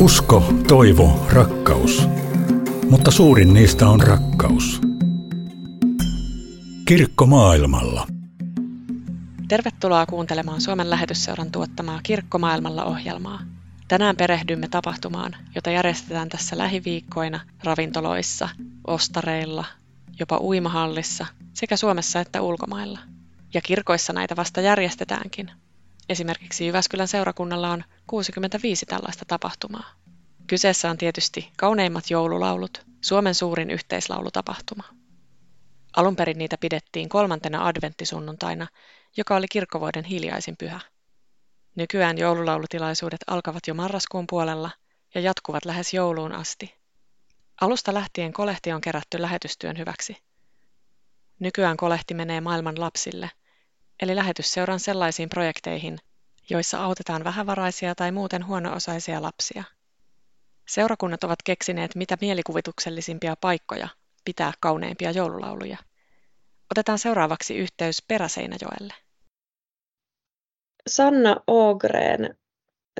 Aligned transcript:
Usko, 0.00 0.52
toivo, 0.68 1.26
rakkaus. 1.32 2.08
Mutta 2.90 3.10
suurin 3.10 3.54
niistä 3.54 3.88
on 3.88 4.00
rakkaus. 4.00 4.80
Kirkko 6.84 7.26
maailmalla. 7.26 8.06
Tervetuloa 9.48 10.06
kuuntelemaan 10.06 10.60
Suomen 10.60 10.90
lähetysseuran 10.90 11.50
tuottamaa 11.50 12.00
Kirkko 12.02 12.38
maailmalla 12.38 12.84
ohjelmaa. 12.84 13.40
Tänään 13.88 14.16
perehdymme 14.16 14.68
tapahtumaan, 14.68 15.36
jota 15.54 15.70
järjestetään 15.70 16.28
tässä 16.28 16.58
lähiviikkoina 16.58 17.40
ravintoloissa, 17.64 18.48
ostareilla, 18.86 19.64
jopa 20.20 20.38
uimahallissa 20.40 21.26
sekä 21.54 21.76
Suomessa 21.76 22.20
että 22.20 22.42
ulkomailla. 22.42 22.98
Ja 23.54 23.60
kirkoissa 23.60 24.12
näitä 24.12 24.36
vasta 24.36 24.60
järjestetäänkin. 24.60 25.50
Esimerkiksi 26.10 26.66
Jyväskylän 26.66 27.08
seurakunnalla 27.08 27.70
on 27.70 27.84
65 28.06 28.86
tällaista 28.86 29.24
tapahtumaa. 29.24 29.92
Kyseessä 30.46 30.90
on 30.90 30.98
tietysti 30.98 31.50
kauneimmat 31.56 32.10
joululaulut, 32.10 32.86
Suomen 33.00 33.34
suurin 33.34 33.70
yhteislaulutapahtuma. 33.70 34.82
Alun 35.96 36.16
perin 36.16 36.38
niitä 36.38 36.58
pidettiin 36.58 37.08
kolmantena 37.08 37.66
adventtisunnuntaina, 37.66 38.66
joka 39.16 39.36
oli 39.36 39.46
kirkkovuoden 39.50 40.04
hiljaisin 40.04 40.56
pyhä. 40.56 40.80
Nykyään 41.74 42.18
joululaulutilaisuudet 42.18 43.20
alkavat 43.26 43.66
jo 43.66 43.74
marraskuun 43.74 44.26
puolella 44.30 44.70
ja 45.14 45.20
jatkuvat 45.20 45.64
lähes 45.64 45.94
jouluun 45.94 46.32
asti. 46.32 46.74
Alusta 47.60 47.94
lähtien 47.94 48.32
kolehti 48.32 48.72
on 48.72 48.80
kerätty 48.80 49.22
lähetystyön 49.22 49.78
hyväksi. 49.78 50.16
Nykyään 51.38 51.76
kolehti 51.76 52.14
menee 52.14 52.40
maailman 52.40 52.80
lapsille, 52.80 53.30
eli 54.02 54.16
lähetysseuran 54.16 54.80
sellaisiin 54.80 55.28
projekteihin, 55.28 55.98
joissa 56.50 56.84
autetaan 56.84 57.24
vähävaraisia 57.24 57.94
tai 57.94 58.12
muuten 58.12 58.46
huono-osaisia 58.46 59.22
lapsia. 59.22 59.64
Seurakunnat 60.68 61.24
ovat 61.24 61.42
keksineet 61.44 61.94
mitä 61.94 62.16
mielikuvituksellisimpia 62.20 63.36
paikkoja 63.40 63.88
pitää 64.24 64.52
kauneimpia 64.60 65.10
joululauluja. 65.10 65.76
Otetaan 66.70 66.98
seuraavaksi 66.98 67.56
yhteys 67.56 68.02
Peräseinäjoelle. 68.08 68.94
Sanna 70.86 71.36
Ogren, 71.46 72.38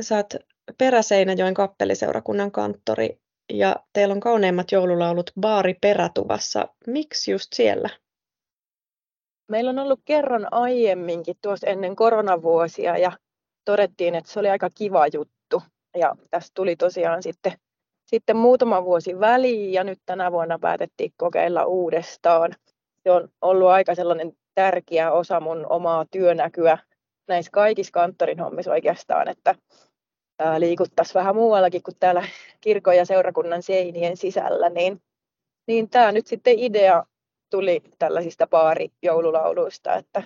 sä 0.00 0.16
oot 0.16 0.34
Peräseinäjoen 0.78 1.54
kappeliseurakunnan 1.54 2.52
kanttori 2.52 3.20
ja 3.52 3.76
teillä 3.92 4.12
on 4.12 4.20
kauneimmat 4.20 4.72
joululaulut 4.72 5.30
Baari 5.40 5.74
Perätuvassa. 5.80 6.68
Miksi 6.86 7.30
just 7.30 7.52
siellä? 7.52 7.88
Meillä 9.50 9.70
on 9.70 9.78
ollut 9.78 10.00
kerran 10.04 10.48
aiemminkin 10.50 11.36
tuossa 11.42 11.66
ennen 11.66 11.96
koronavuosia 11.96 12.98
ja 12.98 13.12
todettiin, 13.64 14.14
että 14.14 14.32
se 14.32 14.40
oli 14.40 14.48
aika 14.48 14.70
kiva 14.74 15.06
juttu. 15.06 15.62
Ja 15.96 16.16
tästä 16.30 16.50
tuli 16.54 16.76
tosiaan 16.76 17.22
sitten, 17.22 17.52
sitten 18.06 18.36
muutama 18.36 18.84
vuosi 18.84 19.20
väliin 19.20 19.72
ja 19.72 19.84
nyt 19.84 19.98
tänä 20.06 20.32
vuonna 20.32 20.58
päätettiin 20.58 21.12
kokeilla 21.16 21.64
uudestaan. 21.64 22.54
Se 23.02 23.10
on 23.10 23.28
ollut 23.40 23.68
aika 23.68 23.94
sellainen 23.94 24.32
tärkeä 24.54 25.12
osa 25.12 25.40
mun 25.40 25.66
omaa 25.70 26.04
työnäkyä 26.10 26.78
näissä 27.28 27.50
kaikissa 27.52 27.92
kanttorin 27.92 28.40
hommissa 28.40 28.70
oikeastaan, 28.70 29.28
että 29.28 29.54
liikuttaisiin 30.58 31.14
vähän 31.14 31.36
muuallakin 31.36 31.82
kuin 31.82 31.96
täällä 32.00 32.24
kirkon 32.60 32.96
ja 32.96 33.04
seurakunnan 33.04 33.62
seinien 33.62 34.16
sisällä, 34.16 34.68
niin, 34.68 35.02
niin 35.66 35.90
tämä 35.90 36.12
nyt 36.12 36.26
sitten 36.26 36.58
idea 36.58 37.04
tuli 37.50 37.82
tällaisista 37.98 38.46
baarijoululauluista, 38.46 39.94
että 39.94 40.22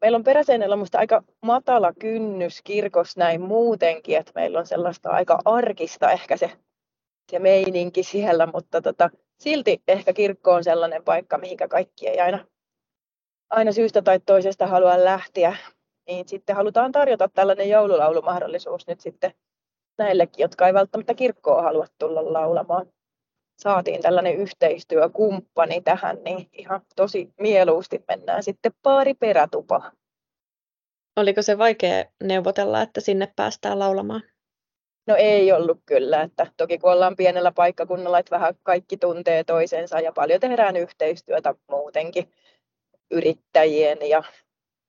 meillä 0.00 0.16
on 0.16 0.24
peräseinällä 0.24 0.76
musta 0.76 0.98
aika 0.98 1.22
matala 1.42 1.92
kynnys 1.92 2.62
kirkossa 2.62 3.20
näin 3.20 3.40
muutenkin, 3.40 4.16
että 4.16 4.32
meillä 4.34 4.58
on 4.58 4.66
sellaista 4.66 5.10
aika 5.10 5.38
arkista 5.44 6.12
ehkä 6.12 6.36
se, 6.36 6.50
se 7.30 7.38
meininki 7.38 8.02
siellä, 8.02 8.46
mutta 8.46 8.82
tota, 8.82 9.10
silti 9.38 9.82
ehkä 9.88 10.12
kirkko 10.12 10.52
on 10.52 10.64
sellainen 10.64 11.04
paikka, 11.04 11.38
mihinkä 11.38 11.68
kaikki 11.68 12.08
ei 12.08 12.20
aina, 12.20 12.46
aina 13.50 13.72
syystä 13.72 14.02
tai 14.02 14.20
toisesta 14.20 14.66
halua 14.66 15.04
lähteä, 15.04 15.56
niin 16.06 16.28
sitten 16.28 16.56
halutaan 16.56 16.92
tarjota 16.92 17.28
tällainen 17.28 17.68
joululaulumahdollisuus 17.68 18.86
nyt 18.86 19.00
sitten 19.00 19.32
näillekin, 19.98 20.42
jotka 20.42 20.66
ei 20.66 20.74
välttämättä 20.74 21.14
kirkkoa 21.14 21.62
halua 21.62 21.86
tulla 21.98 22.32
laulamaan 22.32 22.86
saatiin 23.60 24.02
tällainen 24.02 24.36
yhteistyökumppani 24.36 25.80
tähän, 25.80 26.18
niin 26.24 26.48
ihan 26.52 26.80
tosi 26.96 27.34
mieluusti 27.40 28.04
mennään 28.08 28.42
sitten 28.42 28.72
paari 28.82 29.14
perätupaan. 29.14 29.92
Oliko 31.16 31.42
se 31.42 31.58
vaikea 31.58 32.04
neuvotella, 32.22 32.82
että 32.82 33.00
sinne 33.00 33.32
päästään 33.36 33.78
laulamaan? 33.78 34.22
No 35.06 35.16
ei 35.16 35.52
ollut 35.52 35.78
kyllä, 35.86 36.22
että 36.22 36.46
toki 36.56 36.78
kun 36.78 36.92
ollaan 36.92 37.16
pienellä 37.16 37.52
paikkakunnalla, 37.52 38.18
että 38.18 38.36
vähän 38.36 38.54
kaikki 38.62 38.96
tuntee 38.96 39.44
toisensa 39.44 40.00
ja 40.00 40.12
paljon 40.12 40.40
tehdään 40.40 40.76
yhteistyötä 40.76 41.54
muutenkin 41.70 42.32
yrittäjien 43.10 43.98
ja 44.08 44.22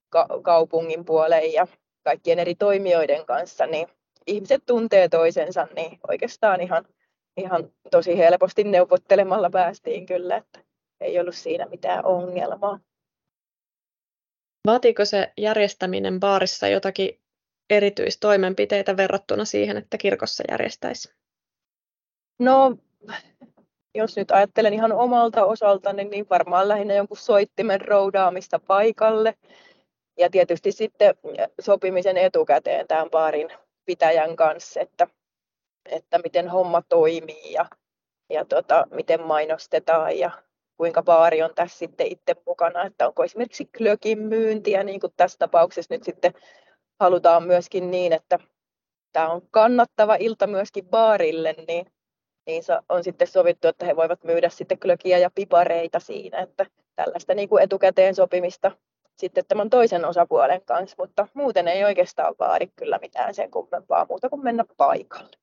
ka- 0.09 0.28
kaupungin 0.42 1.06
puoleen 1.06 1.53
ja 1.53 1.68
kaikkien 2.03 2.40
eri 2.40 2.56
toimijoiden 2.56 3.26
kanssa, 3.26 3.66
niin 3.66 3.88
ihmiset 4.28 4.64
tuntee 4.66 5.09
toisensa, 5.09 5.68
niin 5.76 6.00
oikeastaan 6.08 6.62
ihan 6.62 6.86
ihan 7.38 7.74
tosi 7.92 8.18
helposti 8.18 8.64
neuvottelemalla 8.64 9.50
päästiin 9.50 10.06
kyllä, 10.06 10.38
että 10.38 10.59
ei 11.00 11.19
ollut 11.19 11.36
siinä 11.36 11.66
mitään 11.66 12.06
ongelmaa. 12.06 12.80
Vaatiiko 14.68 15.06
se 15.06 15.34
järjestäminen 15.38 16.20
baarissa 16.20 16.68
jotakin 16.68 17.20
erityistoimenpiteitä 17.70 18.97
verrattuna 18.97 19.46
siihen, 19.46 19.78
että 19.78 19.97
kirkossa 19.97 20.44
järjestäisi? 20.52 21.14
No, 22.40 22.78
jos 23.96 24.18
nyt 24.18 24.31
ajattelen 24.31 24.74
ihan 24.74 24.91
omalta 24.91 25.46
osaltani, 25.46 26.03
niin 26.03 26.30
varmaan 26.30 26.68
lähinnä 26.68 26.94
jonkun 26.94 27.18
soittimen 27.18 27.81
roudaamista 27.81 28.59
paikalle. 28.59 29.34
Ja 30.20 30.30
tietysti 30.30 30.72
sitten 30.72 31.16
sopimisen 31.62 32.18
etukäteen 32.18 32.88
tämän 32.88 33.09
baarin 33.09 33.50
pitäjän 33.86 34.36
kanssa, 34.36 34.80
että 34.80 35.08
että 35.91 36.19
miten 36.24 36.50
homma 36.50 36.81
toimii 36.90 37.53
ja, 37.53 37.66
ja 38.29 38.46
tota, 38.46 38.88
miten 38.91 39.22
mainostetaan 39.22 40.19
ja 40.19 40.31
kuinka 40.78 41.03
baari 41.03 41.44
on 41.44 41.56
tässä 41.56 41.78
sitten 41.78 42.07
itse 42.07 42.35
mukana, 42.46 42.84
että 42.84 43.07
onko 43.07 43.24
esimerkiksi 43.24 43.69
klökin 43.78 44.19
myyntiä, 44.19 44.84
niin 44.84 45.00
kuin 45.00 45.13
tässä 45.18 45.38
tapauksessa 45.38 45.94
nyt 45.94 46.03
sitten 46.03 46.34
halutaan 47.00 47.44
myöskin 47.44 47.91
niin, 47.91 48.13
että 48.13 48.40
tämä 49.13 49.29
on 49.29 49.41
kannattava 49.52 50.16
ilta 50.16 50.47
myöskin 50.47 50.85
baarille, 50.85 51.56
niin, 51.68 51.85
niin 52.46 52.63
on 52.90 53.03
sitten 53.03 53.28
sovittu, 53.28 53.68
että 53.68 53.85
he 53.85 53.96
voivat 53.96 54.23
myydä 54.23 54.50
sitten 54.50 54.79
klökiä 54.79 55.18
ja 55.18 55.31
pipareita 55.35 56.00
siinä, 56.00 56.40
että 56.40 56.66
tällaista 56.96 57.34
niin 57.34 57.50
kuin 57.50 57.63
etukäteen 57.63 58.16
sopimista 58.16 58.72
sitten 59.18 59.44
tämän 59.47 59.69
toisen 59.69 60.06
osapuolen 60.06 60.66
kanssa, 60.66 60.96
mutta 61.00 61.28
muuten 61.34 61.68
ei 61.68 61.84
oikeastaan 61.84 62.35
vaadi 62.40 62.68
kyllä 62.75 63.00
mitään 63.02 63.34
sen 63.34 63.52
kummempaa 63.52 64.06
muuta 64.09 64.29
kuin 64.29 64.44
mennä 64.44 64.66
paikalle. 64.78 65.41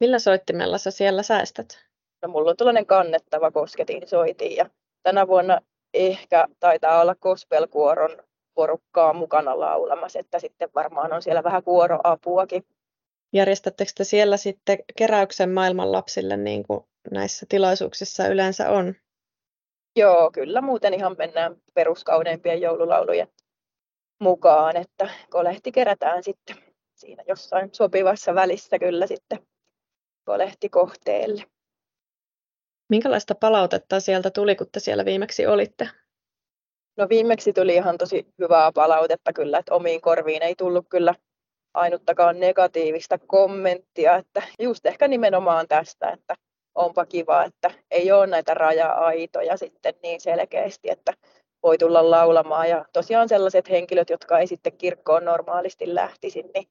Millä 0.00 0.18
soittimella 0.18 0.78
sä 0.78 0.90
siellä 0.90 1.22
säästät? 1.22 1.86
No, 2.22 2.28
mulla 2.28 2.50
on 2.50 2.56
tällainen 2.56 2.86
kannettava 2.86 3.50
kosketin 3.50 4.08
soitin 4.08 4.56
ja 4.56 4.70
tänä 5.02 5.26
vuonna 5.26 5.60
ehkä 5.94 6.46
taitaa 6.60 7.00
olla 7.00 7.14
kospelkuoron 7.14 8.22
porukkaa 8.54 9.12
mukana 9.12 9.60
laulamassa, 9.60 10.18
että 10.18 10.38
sitten 10.38 10.68
varmaan 10.74 11.12
on 11.12 11.22
siellä 11.22 11.42
vähän 11.42 11.62
kuoroapuakin. 11.62 12.64
Järjestättekö 13.32 13.92
te 13.96 14.04
siellä 14.04 14.36
sitten 14.36 14.78
keräyksen 14.96 15.50
maailman 15.50 15.92
lapsille 15.92 16.36
niin 16.36 16.66
kuin 16.66 16.80
näissä 17.10 17.46
tilaisuuksissa 17.48 18.28
yleensä 18.28 18.70
on? 18.70 18.94
Joo, 19.96 20.30
kyllä 20.30 20.60
muuten 20.60 20.94
ihan 20.94 21.14
mennään 21.18 21.56
peruskauneimpien 21.74 22.60
joululaulujen 22.60 23.28
mukaan, 24.20 24.76
että 24.76 25.10
kolehti 25.30 25.72
kerätään 25.72 26.22
sitten 26.22 26.56
siinä 26.94 27.24
jossain 27.28 27.70
sopivassa 27.72 28.34
välissä 28.34 28.78
kyllä 28.78 29.06
sitten 29.06 29.46
kohteelle. 30.70 31.44
Minkälaista 32.88 33.34
palautetta 33.34 34.00
sieltä 34.00 34.30
tuli, 34.30 34.56
kun 34.56 34.66
te 34.72 34.80
siellä 34.80 35.04
viimeksi 35.04 35.46
olitte? 35.46 35.88
No 36.96 37.08
viimeksi 37.08 37.52
tuli 37.52 37.74
ihan 37.74 37.98
tosi 37.98 38.26
hyvää 38.38 38.72
palautetta 38.72 39.32
kyllä, 39.32 39.58
että 39.58 39.74
omiin 39.74 40.00
korviin 40.00 40.42
ei 40.42 40.54
tullut 40.54 40.86
kyllä 40.88 41.14
ainuttakaan 41.74 42.40
negatiivista 42.40 43.18
kommenttia, 43.18 44.16
että 44.16 44.42
just 44.58 44.86
ehkä 44.86 45.08
nimenomaan 45.08 45.68
tästä, 45.68 46.10
että 46.10 46.34
onpa 46.74 47.06
kiva, 47.06 47.44
että 47.44 47.70
ei 47.90 48.12
ole 48.12 48.26
näitä 48.26 48.54
raja-aitoja 48.54 49.56
sitten 49.56 49.94
niin 50.02 50.20
selkeästi, 50.20 50.90
että 50.90 51.12
voi 51.62 51.78
tulla 51.78 52.10
laulamaan. 52.10 52.68
Ja 52.68 52.84
tosiaan 52.92 53.28
sellaiset 53.28 53.70
henkilöt, 53.70 54.10
jotka 54.10 54.38
ei 54.38 54.46
sitten 54.46 54.78
kirkkoon 54.78 55.24
normaalisti 55.24 55.94
lähtisi, 55.94 56.42
niin 56.54 56.68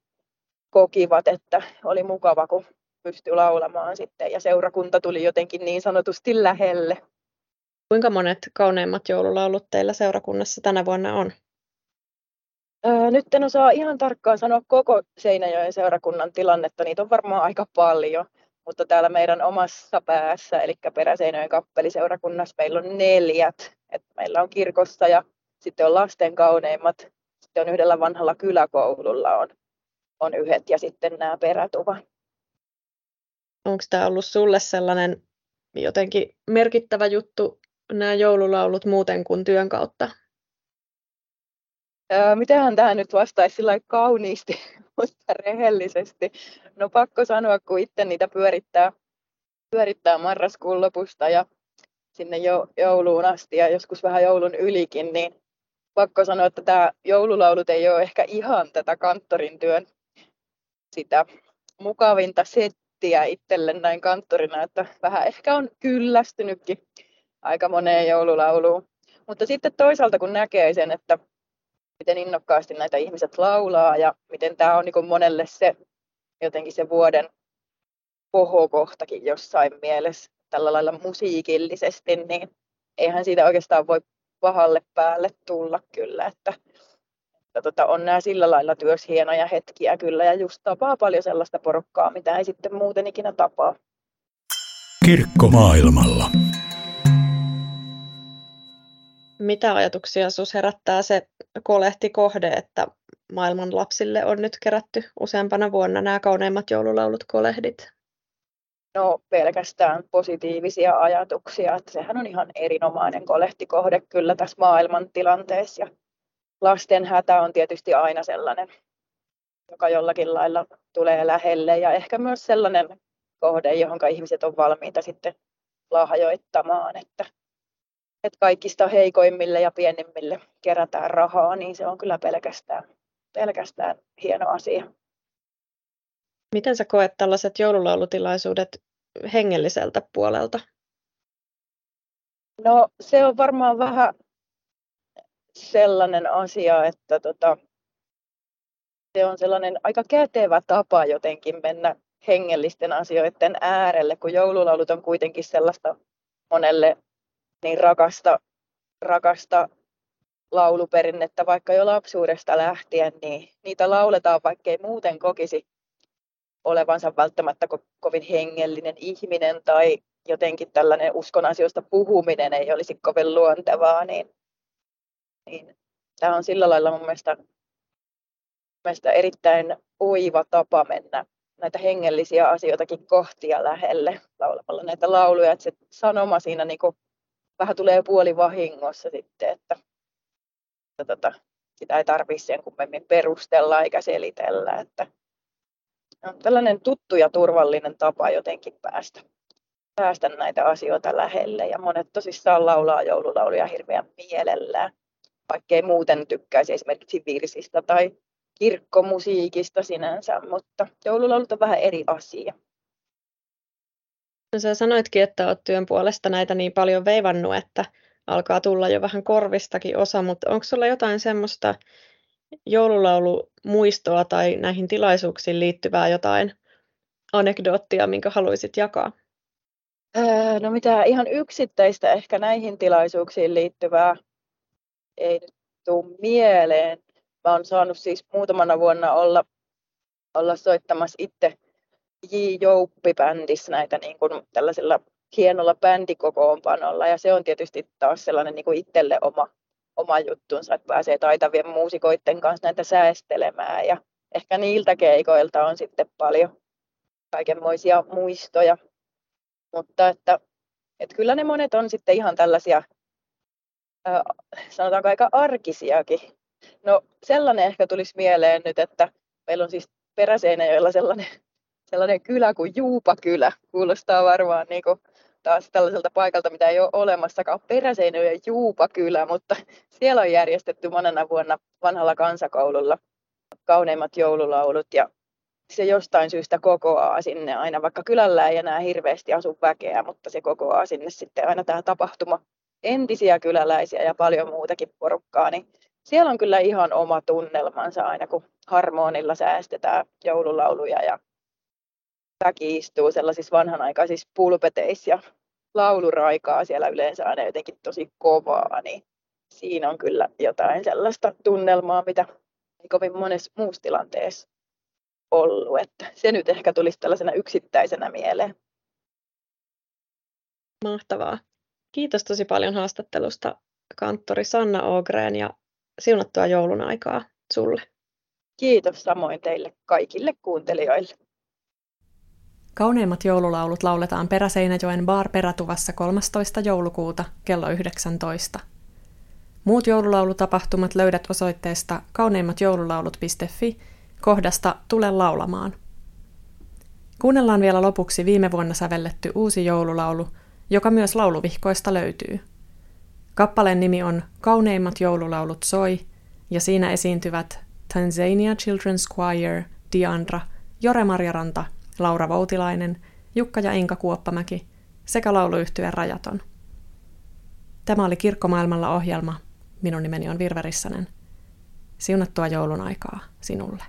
kokivat, 0.70 1.28
että 1.28 1.62
oli 1.84 2.02
mukava, 2.02 2.46
kun 2.46 2.64
pystyi 3.06 3.34
laulamaan 3.34 3.96
sitten 3.96 4.30
ja 4.30 4.40
seurakunta 4.40 5.00
tuli 5.00 5.24
jotenkin 5.24 5.64
niin 5.64 5.82
sanotusti 5.82 6.42
lähelle. 6.42 7.02
Kuinka 7.88 8.10
monet 8.10 8.38
kauneimmat 8.54 9.08
joululaulut 9.08 9.66
teillä 9.70 9.92
seurakunnassa 9.92 10.60
tänä 10.60 10.84
vuonna 10.84 11.14
on? 11.14 11.32
nyt 13.10 13.34
en 13.34 13.44
osaa 13.44 13.70
ihan 13.70 13.98
tarkkaan 13.98 14.38
sanoa 14.38 14.60
koko 14.66 15.02
Seinäjoen 15.18 15.72
seurakunnan 15.72 16.32
tilannetta, 16.32 16.84
niitä 16.84 17.02
on 17.02 17.10
varmaan 17.10 17.42
aika 17.42 17.66
paljon, 17.74 18.26
mutta 18.66 18.86
täällä 18.86 19.08
meidän 19.08 19.42
omassa 19.42 20.00
päässä, 20.00 20.60
eli 20.60 20.74
Peräseinäjoen 20.94 21.48
kappeliseurakunnassa, 21.48 22.54
meillä 22.58 22.78
on 22.78 22.98
neljät. 22.98 23.72
Et 23.90 24.02
meillä 24.16 24.42
on 24.42 24.48
kirkossa 24.48 25.08
ja 25.08 25.22
sitten 25.60 25.86
on 25.86 25.94
lasten 25.94 26.34
kauneimmat, 26.34 26.98
sitten 27.42 27.60
on 27.60 27.68
yhdellä 27.68 28.00
vanhalla 28.00 28.34
kyläkoululla 28.34 29.36
on, 29.36 29.48
on 30.20 30.34
yhdet 30.34 30.70
ja 30.70 30.78
sitten 30.78 31.16
nämä 31.18 31.38
perätuva. 31.38 31.96
Onko 33.66 33.84
tämä 33.90 34.06
ollut 34.06 34.24
sulle 34.24 34.60
sellainen 34.60 35.22
jotenkin 35.74 36.36
merkittävä 36.50 37.06
juttu, 37.06 37.60
nämä 37.92 38.14
joululaulut 38.14 38.84
muuten 38.84 39.24
kuin 39.24 39.44
työn 39.44 39.68
kautta? 39.68 40.10
mitähän 42.34 42.76
tähän 42.76 42.96
nyt 42.96 43.12
vastaisi 43.12 43.56
sillä 43.56 43.80
kauniisti, 43.86 44.52
mutta 44.96 45.32
rehellisesti. 45.32 46.32
No 46.76 46.90
pakko 46.90 47.24
sanoa, 47.24 47.58
kun 47.58 47.78
itse 47.78 48.04
niitä 48.04 48.28
pyörittää, 48.28 48.92
pyörittää 49.70 50.18
marraskuun 50.18 50.80
lopusta 50.80 51.28
ja 51.28 51.46
sinne 52.12 52.36
jo, 52.36 52.66
jouluun 52.76 53.24
asti 53.24 53.56
ja 53.56 53.68
joskus 53.68 54.02
vähän 54.02 54.22
joulun 54.22 54.54
ylikin, 54.54 55.12
niin 55.12 55.42
pakko 55.94 56.24
sanoa, 56.24 56.46
että 56.46 56.62
tämä 56.62 56.92
joululaulut 57.04 57.70
ei 57.70 57.88
ole 57.88 58.02
ehkä 58.02 58.24
ihan 58.28 58.72
tätä 58.72 58.96
kanttorin 58.96 59.58
työn 59.58 59.86
sitä 60.94 61.26
mukavinta 61.80 62.44
settiä 62.96 63.24
itselle 63.24 63.72
näin 63.72 64.00
kanttorina, 64.00 64.62
että 64.62 64.86
vähän 65.02 65.26
ehkä 65.26 65.54
on 65.54 65.68
kyllästynytkin 65.80 66.78
aika 67.42 67.68
moneen 67.68 68.08
joululauluun. 68.08 68.88
Mutta 69.28 69.46
sitten 69.46 69.72
toisaalta 69.76 70.18
kun 70.18 70.32
näkee 70.32 70.74
sen, 70.74 70.90
että 70.90 71.18
miten 71.98 72.18
innokkaasti 72.18 72.74
näitä 72.74 72.96
ihmiset 72.96 73.38
laulaa 73.38 73.96
ja 73.96 74.14
miten 74.32 74.56
tämä 74.56 74.78
on 74.78 74.84
niin 74.84 75.06
monelle 75.06 75.46
se 75.46 75.76
jotenkin 76.42 76.72
se 76.72 76.88
vuoden 76.88 77.28
kohokohtakin 78.32 79.24
jossain 79.24 79.72
mielessä 79.82 80.30
tällä 80.50 80.72
lailla 80.72 80.92
musiikillisesti, 80.92 82.16
niin 82.16 82.56
eihän 82.98 83.24
siitä 83.24 83.44
oikeastaan 83.44 83.86
voi 83.86 84.00
pahalle 84.40 84.82
päälle 84.94 85.28
tulla 85.46 85.80
kyllä, 85.94 86.26
että, 86.26 86.52
että 87.56 87.62
tota, 87.62 87.86
on 87.86 88.04
nämä 88.04 88.20
sillä 88.20 88.50
lailla 88.50 88.76
työs 88.76 89.08
hienoja 89.08 89.46
hetkiä 89.46 89.96
kyllä 89.96 90.24
ja 90.24 90.34
just 90.34 90.60
tapaa 90.62 90.96
paljon 90.96 91.22
sellaista 91.22 91.58
porukkaa, 91.58 92.10
mitä 92.10 92.36
ei 92.36 92.44
sitten 92.44 92.74
muuten 92.74 93.06
ikinä 93.06 93.32
tapaa. 93.32 93.74
Kirkko 95.06 95.48
maailmalla. 95.48 96.30
Mitä 99.38 99.74
ajatuksia 99.74 100.30
sinussa 100.30 100.58
herättää 100.58 101.02
se 101.02 101.28
kolehtikohde, 101.62 102.48
että 102.48 102.86
maailman 103.32 103.76
lapsille 103.76 104.24
on 104.24 104.42
nyt 104.42 104.56
kerätty 104.62 105.02
useampana 105.20 105.72
vuonna 105.72 106.02
nämä 106.02 106.20
kauneimmat 106.20 106.70
joululaulut 106.70 107.24
kolehdit? 107.24 107.90
No 108.94 109.18
pelkästään 109.28 110.04
positiivisia 110.10 110.98
ajatuksia, 110.98 111.76
että 111.76 111.92
sehän 111.92 112.16
on 112.16 112.26
ihan 112.26 112.50
erinomainen 112.54 113.24
kolehtikohde 113.24 114.00
kyllä 114.08 114.34
tässä 114.36 114.56
maailman 114.58 115.10
tilanteessa. 115.12 115.82
Ja 115.82 115.90
lasten 116.60 117.04
hätä 117.04 117.42
on 117.42 117.52
tietysti 117.52 117.94
aina 117.94 118.22
sellainen, 118.22 118.68
joka 119.70 119.88
jollakin 119.88 120.34
lailla 120.34 120.66
tulee 120.92 121.26
lähelle 121.26 121.78
ja 121.78 121.92
ehkä 121.92 122.18
myös 122.18 122.46
sellainen 122.46 123.00
kohde, 123.40 123.74
johon 123.74 123.98
ihmiset 124.10 124.44
on 124.44 124.56
valmiita 124.56 125.02
sitten 125.02 125.34
lahjoittamaan, 125.90 126.96
että 126.96 127.24
että 128.24 128.38
kaikista 128.40 128.88
heikoimmille 128.88 129.60
ja 129.60 129.70
pienimmille 129.70 130.40
kerätään 130.62 131.10
rahaa, 131.10 131.56
niin 131.56 131.76
se 131.76 131.86
on 131.86 131.98
kyllä 131.98 132.18
pelkästään, 132.18 132.96
pelkästään 133.32 133.96
hieno 134.22 134.48
asia. 134.48 134.92
Miten 136.54 136.76
sä 136.76 136.84
koet 136.84 137.12
tällaiset 137.16 137.58
joululaulutilaisuudet 137.58 138.82
hengelliseltä 139.32 140.02
puolelta? 140.12 140.60
No 142.64 142.88
se 143.00 143.24
on 143.24 143.36
varmaan 143.36 143.78
vähän 143.78 144.14
sellainen 145.56 146.30
asia, 146.32 146.84
että 146.84 147.20
tota, 147.20 147.56
se 149.18 149.24
on 149.26 149.38
sellainen 149.38 149.76
aika 149.84 150.02
kätevä 150.08 150.62
tapa 150.66 151.04
jotenkin 151.04 151.54
mennä 151.62 151.96
hengellisten 152.28 152.92
asioiden 152.92 153.56
äärelle, 153.60 154.16
kun 154.16 154.32
joululaulut 154.32 154.90
on 154.90 155.02
kuitenkin 155.02 155.44
sellaista 155.44 155.96
monelle 156.50 156.96
niin 157.64 157.80
rakasta, 157.80 158.40
rakasta 159.02 159.68
lauluperinnettä 160.52 161.46
vaikka 161.46 161.72
jo 161.72 161.86
lapsuudesta 161.86 162.56
lähtien, 162.56 163.12
niin 163.22 163.48
niitä 163.64 163.90
lauletaan, 163.90 164.40
vaikka 164.44 164.70
ei 164.70 164.78
muuten 164.82 165.18
kokisi 165.18 165.66
olevansa 166.64 167.16
välttämättä 167.16 167.66
ko- 167.74 167.84
kovin 168.00 168.22
hengellinen 168.22 168.94
ihminen 168.96 169.60
tai 169.64 169.98
jotenkin 170.28 170.72
tällainen 170.72 171.12
uskon 171.14 171.44
asioista 171.44 171.82
puhuminen 171.82 172.52
ei 172.52 172.72
olisi 172.72 172.98
kovin 173.02 173.34
luontevaa, 173.34 174.04
niin, 174.04 174.35
niin 175.46 175.76
tämä 176.20 176.36
on 176.36 176.44
sillä 176.44 176.70
lailla 176.70 176.90
mun 176.90 177.00
mielestä, 177.00 177.36
mielestä 178.84 179.12
erittäin 179.12 179.76
oiva 180.00 180.44
tapa 180.50 180.84
mennä 180.84 181.24
näitä 181.60 181.78
hengellisiä 181.78 182.48
asioitakin 182.48 183.06
kohtia 183.06 183.64
lähelle 183.64 184.20
laulamalla 184.38 184.82
näitä 184.82 185.12
lauluja, 185.12 185.52
että 185.52 185.62
se 185.62 185.72
sanoma 185.90 186.40
siinä 186.40 186.64
niin 186.64 186.78
kuin 186.78 186.96
vähän 187.58 187.76
tulee 187.76 188.02
puoli 188.02 188.36
vahingossa 188.36 189.10
sitten, 189.10 189.48
että, 189.48 189.76
että 190.90 191.16
tota, 191.16 191.32
sitä 191.76 191.98
ei 191.98 192.04
tarvitse 192.04 192.46
sen 192.46 192.62
kummemmin 192.62 193.04
perustella 193.08 193.82
eikä 193.82 194.00
selitellä. 194.00 194.72
Että 194.72 195.06
on 196.26 196.38
tällainen 196.38 196.80
tuttu 196.80 197.16
ja 197.16 197.30
turvallinen 197.30 197.98
tapa 197.98 198.30
jotenkin 198.30 198.78
päästä, 198.82 199.20
päästä 199.94 200.28
näitä 200.28 200.64
asioita 200.64 201.16
lähelle. 201.16 201.66
Ja 201.66 201.78
monet 201.78 202.08
tosissaan 202.12 202.66
laulaa 202.66 203.02
joululauluja 203.02 203.66
hirveän 203.66 204.04
mielellään, 204.16 204.92
vaikkei 205.48 205.82
muuten 205.82 206.26
tykkäisi 206.26 206.72
esimerkiksi 206.72 207.22
virsistä 207.26 207.82
tai 207.82 208.10
kirkkomusiikista 208.58 209.82
sinänsä, 209.82 210.40
mutta 210.50 210.86
joululaulut 211.04 211.52
on 211.52 211.60
vähän 211.60 211.78
eri 211.78 212.04
asia. 212.06 212.54
No 214.52 214.58
sä 214.58 214.74
sanoitkin, 214.74 215.22
että 215.22 215.46
olet 215.46 215.64
työn 215.64 215.86
puolesta 215.86 216.28
näitä 216.28 216.54
niin 216.54 216.72
paljon 216.72 217.04
veivannut, 217.04 217.56
että 217.56 217.84
alkaa 218.26 218.60
tulla 218.60 218.88
jo 218.88 219.00
vähän 219.00 219.22
korvistakin 219.22 219.96
osa, 219.96 220.22
mutta 220.22 220.50
onko 220.50 220.64
sulla 220.64 220.86
jotain 220.86 221.20
semmoista 221.20 221.74
joululaulumuistoa 222.66 224.24
tai 224.24 224.56
näihin 224.56 224.88
tilaisuuksiin 224.88 225.60
liittyvää 225.60 226.08
jotain 226.08 226.52
anekdoottia, 227.32 228.06
minkä 228.06 228.30
haluaisit 228.30 228.76
jakaa? 228.76 229.12
Öö, 230.16 230.60
no 230.60 230.70
mitä 230.70 231.02
ihan 231.02 231.26
yksittäistä 231.26 232.12
ehkä 232.12 232.38
näihin 232.38 232.78
tilaisuuksiin 232.78 233.54
liittyvää 233.54 234.16
ei 235.18 235.38
nyt 235.38 235.54
tule 235.84 236.16
mieleen. 236.18 236.98
Mä 237.44 237.52
oon 237.52 237.64
saanut 237.64 237.98
siis 237.98 238.24
muutamana 238.32 238.78
vuonna 238.78 239.12
olla, 239.12 239.44
olla 240.34 240.56
soittamassa 240.56 241.16
itse 241.18 241.54
J. 242.32 242.36
Jouppi-bändissä 242.60 243.72
näitä 243.72 243.98
niin 243.98 244.18
kuin 244.18 244.30
tällaisella 244.52 245.00
hienolla 245.36 245.74
bändikokoonpanolla 245.74 247.06
ja 247.06 247.18
se 247.18 247.32
on 247.32 247.44
tietysti 247.44 247.86
taas 247.98 248.24
sellainen 248.24 248.54
niin 248.54 248.64
kuin 248.64 248.78
itselle 248.78 249.18
oma, 249.20 249.48
oma 249.96 250.20
juttunsa, 250.20 250.74
että 250.74 250.86
pääsee 250.86 251.18
taitavien 251.18 251.68
muusikoiden 251.68 252.40
kanssa 252.40 252.66
näitä 252.66 252.84
säästelemään 252.84 253.86
ja 253.86 253.96
ehkä 254.34 254.58
niiltä 254.58 254.96
keikoilta 254.96 255.66
on 255.66 255.76
sitten 255.76 256.10
paljon 256.18 256.60
kaikenmoisia 257.30 258.04
muistoja, 258.12 258.76
mutta 259.76 260.08
että, 260.08 260.40
että 261.00 261.16
kyllä 261.16 261.34
ne 261.34 261.44
monet 261.44 261.74
on 261.74 261.90
sitten 261.90 262.14
ihan 262.14 262.36
tällaisia 262.36 262.82
sanotaanko 264.70 265.08
aika 265.08 265.28
arkisiakin. 265.32 266.20
No 266.84 267.02
sellainen 267.22 267.64
ehkä 267.64 267.86
tulisi 267.86 268.14
mieleen 268.16 268.62
nyt, 268.64 268.78
että 268.78 269.08
meillä 269.46 269.64
on 269.64 269.70
siis 269.70 269.88
Peräseinäjoella 270.14 270.92
sellainen 270.92 271.26
sellainen 271.90 272.20
kylä 272.20 272.54
kuin 272.54 272.72
Juupakylä. 272.76 273.52
Kuulostaa 273.70 274.24
varmaan 274.24 274.66
niin 274.70 274.82
kuin 274.82 275.00
taas 275.42 275.70
tällaiselta 275.70 276.10
paikalta, 276.14 276.50
mitä 276.50 276.68
ei 276.68 276.80
ole 276.80 276.90
olemassakaan 276.92 277.60
Peräseinöjen 277.68 278.40
Juupakylä, 278.46 279.26
mutta 279.26 279.56
siellä 279.90 280.22
on 280.22 280.32
järjestetty 280.32 280.88
monena 280.88 281.28
vuonna 281.28 281.58
vanhalla 281.82 282.14
kansakoululla 282.14 282.98
kauneimmat 283.64 284.16
joululaulut 284.16 284.86
ja 284.94 285.08
se 285.72 285.84
jostain 285.84 286.30
syystä 286.30 286.58
kokoaa 286.58 287.22
sinne 287.22 287.54
aina, 287.54 287.82
vaikka 287.82 288.02
kylällä 288.06 288.48
ei 288.48 288.56
enää 288.56 288.78
hirveästi 288.78 289.32
asu 289.32 289.58
väkeä, 289.62 290.02
mutta 290.02 290.30
se 290.30 290.40
kokoaa 290.40 290.86
sinne 290.86 291.10
sitten 291.10 291.48
aina 291.48 291.64
tämä 291.64 291.82
tapahtuma 291.82 292.40
entisiä 292.86 293.40
kyläläisiä 293.40 294.02
ja 294.02 294.14
paljon 294.14 294.48
muutakin 294.48 294.88
porukkaa, 294.98 295.50
niin 295.50 295.68
siellä 296.02 296.30
on 296.30 296.38
kyllä 296.38 296.58
ihan 296.58 296.92
oma 296.92 297.20
tunnelmansa 297.20 298.02
aina, 298.02 298.26
kun 298.26 298.44
harmonilla 298.66 299.34
säästetään 299.34 300.06
joululauluja 300.24 301.02
ja 301.04 301.18
väki 302.44 302.76
istuu 302.76 303.12
sellaisissa 303.12 303.56
vanhanaikaisissa 303.56 304.28
pulpeteissä 304.34 305.10
ja 305.10 305.18
lauluraikaa 305.74 306.64
siellä 306.64 306.88
yleensä 306.88 307.24
aina 307.26 307.42
jotenkin 307.42 307.78
tosi 307.82 308.12
kovaa, 308.18 308.80
niin 308.82 309.02
siinä 309.54 309.90
on 309.90 309.98
kyllä 309.98 310.28
jotain 310.38 310.84
sellaista 310.84 311.34
tunnelmaa, 311.44 312.02
mitä 312.06 312.26
kovin 312.90 313.18
monessa 313.18 313.52
muussa 313.58 313.82
tilanteessa 313.82 314.48
ollut. 315.30 315.80
Että 315.80 316.12
se 316.14 316.32
nyt 316.32 316.48
ehkä 316.48 316.72
tulisi 316.72 317.00
tällaisena 317.00 317.32
yksittäisenä 317.32 318.10
mieleen. 318.10 318.54
Mahtavaa. 320.84 321.38
Kiitos 321.96 322.24
tosi 322.24 322.44
paljon 322.44 322.74
haastattelusta 322.74 323.56
kanttori 323.96 324.44
Sanna 324.44 324.82
Ogren 324.82 325.36
ja 325.36 325.50
siunattua 325.98 326.46
joulun 326.46 326.80
aikaa 326.80 327.24
sulle. 327.54 327.82
Kiitos 328.56 329.02
samoin 329.02 329.40
teille 329.40 329.74
kaikille 329.86 330.34
kuuntelijoille. 330.42 331.14
Kauneimmat 332.74 333.24
joululaulut 333.24 333.82
lauletaan 333.82 334.28
Peräseinäjoen 334.28 335.06
Bar 335.06 335.28
Perätuvassa 335.28 335.92
13. 335.92 336.60
joulukuuta 336.60 337.24
kello 337.44 337.70
19. 337.70 338.60
Muut 339.64 339.86
joululaulutapahtumat 339.86 340.94
löydät 340.94 341.26
osoitteesta 341.30 342.02
kauneimmatjoululaulut.fi 342.12 343.78
kohdasta 344.20 344.76
Tule 344.88 345.10
laulamaan. 345.10 345.74
Kuunnellaan 347.20 347.60
vielä 347.60 347.82
lopuksi 347.82 348.24
viime 348.24 348.50
vuonna 348.50 348.74
sävelletty 348.74 349.32
uusi 349.34 349.64
joululaulu, 349.64 350.28
joka 350.70 350.90
myös 350.90 351.14
lauluvihkoista 351.14 351.94
löytyy. 351.94 352.40
Kappaleen 353.34 353.80
nimi 353.80 354.02
on 354.02 354.22
Kauneimmat 354.40 355.00
joululaulut 355.00 355.62
soi, 355.62 356.00
ja 356.50 356.60
siinä 356.60 356.90
esiintyvät 356.90 357.64
Tanzania 357.94 358.54
Children's 358.54 359.14
Choir, 359.14 359.62
Diandra, 359.92 360.40
Jore 360.80 361.04
Marjaranta, 361.04 361.64
Laura 361.98 362.28
Voutilainen, 362.28 363.00
Jukka 363.34 363.60
ja 363.60 363.72
Inka 363.72 363.96
Kuoppamäki 363.96 364.66
sekä 365.04 365.34
lauluyhtyeen 365.34 365.94
Rajaton. 365.94 366.42
Tämä 367.84 368.04
oli 368.04 368.16
Kirkkomaailmalla 368.16 368.94
ohjelma. 368.94 369.40
Minun 369.82 370.02
nimeni 370.02 370.28
on 370.28 370.38
Virve 370.38 370.62
Rissanen. 370.62 371.08
Siunattua 371.98 372.46
joulun 372.46 372.80
aikaa 372.80 373.20
sinulle. 373.40 373.84